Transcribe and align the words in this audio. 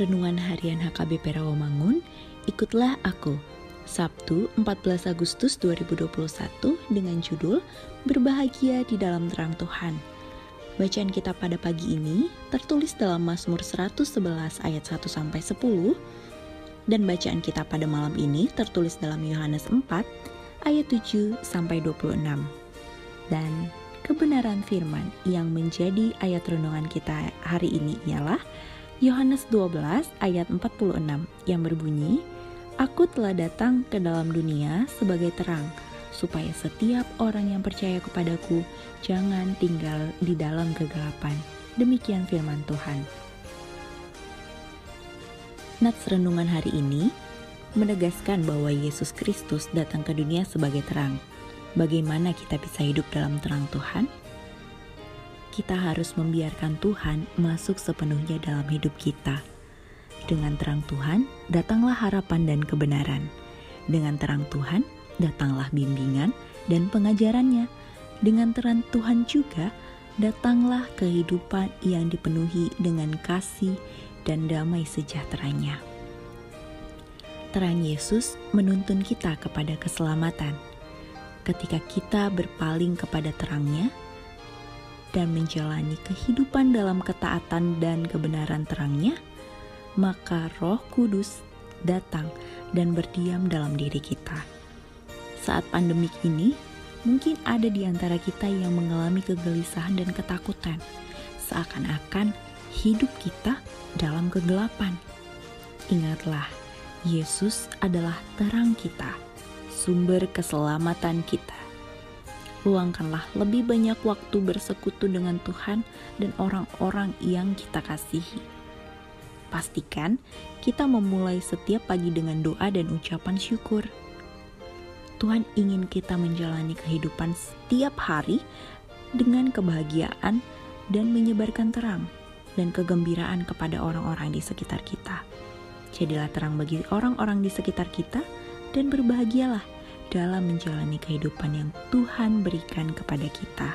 Renungan 0.00 0.40
Harian 0.40 0.80
HKBP 0.80 1.36
Rawamangun, 1.36 2.00
ikutlah 2.48 2.96
aku. 3.04 3.36
Sabtu 3.84 4.48
14 4.56 5.12
Agustus 5.12 5.60
2021 5.60 6.08
dengan 6.88 7.20
judul 7.20 7.60
Berbahagia 8.08 8.80
di 8.88 8.96
dalam 8.96 9.28
terang 9.28 9.52
Tuhan. 9.60 10.00
Bacaan 10.80 11.12
kita 11.12 11.36
pada 11.36 11.60
pagi 11.60 12.00
ini 12.00 12.32
tertulis 12.48 12.96
dalam 12.96 13.28
Mazmur 13.28 13.60
111 13.60 14.64
ayat 14.64 14.88
1 14.88 15.04
sampai 15.04 15.44
10 15.44 15.92
dan 16.88 17.04
bacaan 17.04 17.44
kita 17.44 17.60
pada 17.68 17.84
malam 17.84 18.16
ini 18.16 18.48
tertulis 18.56 18.96
dalam 18.96 19.20
Yohanes 19.20 19.68
4 19.68 19.84
ayat 20.64 20.86
7 20.88 21.36
sampai 21.44 21.84
26. 21.84 22.16
Dan 23.28 23.52
kebenaran 24.00 24.64
firman 24.64 25.12
yang 25.28 25.52
menjadi 25.52 26.16
ayat 26.24 26.48
renungan 26.48 26.88
kita 26.88 27.28
hari 27.44 27.68
ini 27.68 28.00
ialah 28.08 28.40
Yohanes 29.00 29.48
12 29.48 29.80
ayat 30.20 30.52
46 30.52 31.24
yang 31.48 31.64
berbunyi, 31.64 32.20
Aku 32.76 33.08
telah 33.08 33.32
datang 33.32 33.80
ke 33.88 33.96
dalam 33.96 34.28
dunia 34.28 34.84
sebagai 34.92 35.32
terang, 35.40 35.64
supaya 36.12 36.52
setiap 36.52 37.08
orang 37.16 37.48
yang 37.48 37.64
percaya 37.64 37.96
kepadaku 37.96 38.60
jangan 39.00 39.56
tinggal 39.56 40.12
di 40.20 40.36
dalam 40.36 40.76
kegelapan. 40.76 41.32
Demikian 41.80 42.28
firman 42.28 42.60
Tuhan. 42.68 43.00
Nats 45.80 46.04
renungan 46.12 46.44
hari 46.44 46.76
ini 46.76 47.08
menegaskan 47.72 48.44
bahwa 48.44 48.68
Yesus 48.68 49.16
Kristus 49.16 49.72
datang 49.72 50.04
ke 50.04 50.12
dunia 50.12 50.44
sebagai 50.44 50.84
terang. 50.84 51.16
Bagaimana 51.72 52.36
kita 52.36 52.60
bisa 52.60 52.84
hidup 52.84 53.08
dalam 53.16 53.40
terang 53.40 53.64
Tuhan? 53.72 54.04
Kita 55.50 55.74
harus 55.74 56.14
membiarkan 56.14 56.78
Tuhan 56.78 57.26
masuk 57.38 57.76
sepenuhnya 57.76 58.38
dalam 58.42 58.66
hidup 58.70 58.94
kita. 58.98 59.42
Dengan 60.30 60.54
terang 60.54 60.86
Tuhan, 60.86 61.26
datanglah 61.50 61.98
harapan 61.98 62.46
dan 62.46 62.60
kebenaran. 62.62 63.26
Dengan 63.90 64.14
terang 64.14 64.46
Tuhan, 64.54 64.86
datanglah 65.18 65.66
bimbingan 65.74 66.30
dan 66.70 66.86
pengajarannya. 66.88 67.66
Dengan 68.22 68.54
terang 68.54 68.86
Tuhan 68.94 69.26
juga, 69.26 69.74
datanglah 70.20 70.86
kehidupan 71.00 71.72
yang 71.82 72.12
dipenuhi 72.12 72.70
dengan 72.78 73.16
kasih 73.24 73.74
dan 74.22 74.46
damai 74.46 74.84
sejahteranya. 74.84 75.80
Terang 77.50 77.82
Yesus 77.82 78.38
menuntun 78.54 79.02
kita 79.02 79.34
kepada 79.40 79.74
keselamatan. 79.74 80.54
Ketika 81.42 81.82
kita 81.90 82.30
berpaling 82.30 82.94
kepada 82.94 83.34
terangnya, 83.34 83.90
dan 85.10 85.34
menjalani 85.34 85.98
kehidupan 86.06 86.70
dalam 86.70 87.02
ketaatan 87.02 87.78
dan 87.82 88.06
kebenaran 88.06 88.66
terangnya, 88.66 89.18
maka 89.98 90.50
roh 90.62 90.78
kudus 90.94 91.42
datang 91.82 92.30
dan 92.70 92.94
berdiam 92.94 93.50
dalam 93.50 93.74
diri 93.74 93.98
kita. 93.98 94.38
Saat 95.40 95.66
pandemik 95.74 96.12
ini, 96.22 96.54
mungkin 97.02 97.34
ada 97.42 97.66
di 97.66 97.88
antara 97.88 98.20
kita 98.20 98.46
yang 98.46 98.76
mengalami 98.76 99.24
kegelisahan 99.24 99.98
dan 99.98 100.10
ketakutan, 100.14 100.78
seakan-akan 101.48 102.30
hidup 102.70 103.10
kita 103.18 103.58
dalam 103.98 104.30
kegelapan. 104.30 104.94
Ingatlah, 105.90 106.46
Yesus 107.02 107.66
adalah 107.82 108.14
terang 108.38 108.78
kita, 108.78 109.10
sumber 109.72 110.28
keselamatan 110.30 111.24
kita 111.26 111.59
luangkanlah 112.64 113.24
lebih 113.32 113.64
banyak 113.64 113.96
waktu 114.04 114.36
bersekutu 114.44 115.08
dengan 115.08 115.40
Tuhan 115.44 115.80
dan 116.20 116.30
orang-orang 116.36 117.16
yang 117.24 117.56
kita 117.56 117.80
kasihi. 117.80 118.40
Pastikan 119.48 120.20
kita 120.62 120.86
memulai 120.86 121.42
setiap 121.42 121.90
pagi 121.90 122.12
dengan 122.14 122.44
doa 122.44 122.70
dan 122.70 122.86
ucapan 122.92 123.34
syukur. 123.34 123.82
Tuhan 125.20 125.44
ingin 125.58 125.84
kita 125.90 126.16
menjalani 126.16 126.72
kehidupan 126.78 127.34
setiap 127.36 127.92
hari 127.98 128.40
dengan 129.12 129.50
kebahagiaan 129.50 130.40
dan 130.88 131.06
menyebarkan 131.10 131.74
terang 131.74 132.06
dan 132.54 132.70
kegembiraan 132.70 133.42
kepada 133.44 133.82
orang-orang 133.82 134.30
di 134.32 134.40
sekitar 134.40 134.80
kita. 134.86 135.22
Jadilah 135.90 136.30
terang 136.30 136.54
bagi 136.54 136.80
orang-orang 136.94 137.42
di 137.42 137.50
sekitar 137.50 137.90
kita 137.90 138.22
dan 138.70 138.86
berbahagialah 138.88 139.79
dalam 140.10 140.50
menjalani 140.50 140.98
kehidupan 140.98 141.54
yang 141.54 141.70
Tuhan 141.94 142.42
berikan 142.42 142.90
kepada 142.90 143.30
kita. 143.30 143.70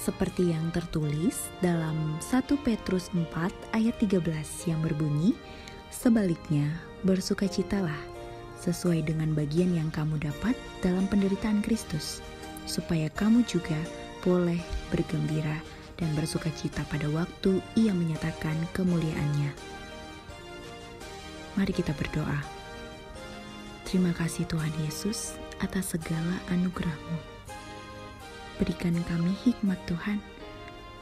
Seperti 0.00 0.56
yang 0.56 0.72
tertulis 0.72 1.52
dalam 1.60 2.16
1 2.24 2.64
Petrus 2.64 3.12
4 3.12 3.76
ayat 3.76 3.94
13 4.00 4.24
yang 4.70 4.80
berbunyi, 4.80 5.36
Sebaliknya, 5.90 6.70
bersukacitalah 7.02 7.98
sesuai 8.62 9.04
dengan 9.04 9.34
bagian 9.34 9.74
yang 9.74 9.90
kamu 9.90 10.22
dapat 10.22 10.54
dalam 10.80 11.04
penderitaan 11.10 11.60
Kristus, 11.60 12.22
supaya 12.64 13.10
kamu 13.12 13.42
juga 13.44 13.76
boleh 14.22 14.60
bergembira 14.94 15.58
dan 15.98 16.08
bersukacita 16.16 16.86
pada 16.88 17.10
waktu 17.12 17.58
ia 17.76 17.92
menyatakan 17.92 18.56
kemuliaannya. 18.72 19.50
Mari 21.58 21.72
kita 21.74 21.92
berdoa. 21.98 22.59
Terima 23.90 24.14
kasih 24.14 24.46
Tuhan 24.46 24.70
Yesus 24.86 25.34
atas 25.58 25.98
segala 25.98 26.38
anugerahmu. 26.54 27.18
Berikan 28.62 28.94
kami 29.02 29.34
hikmat 29.42 29.82
Tuhan, 29.90 30.22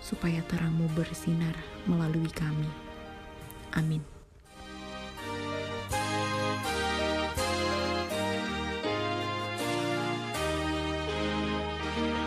supaya 0.00 0.40
terangmu 0.48 0.88
bersinar 0.96 1.52
melalui 1.84 2.32
kami. 2.32 2.64
Amin. 3.76 4.17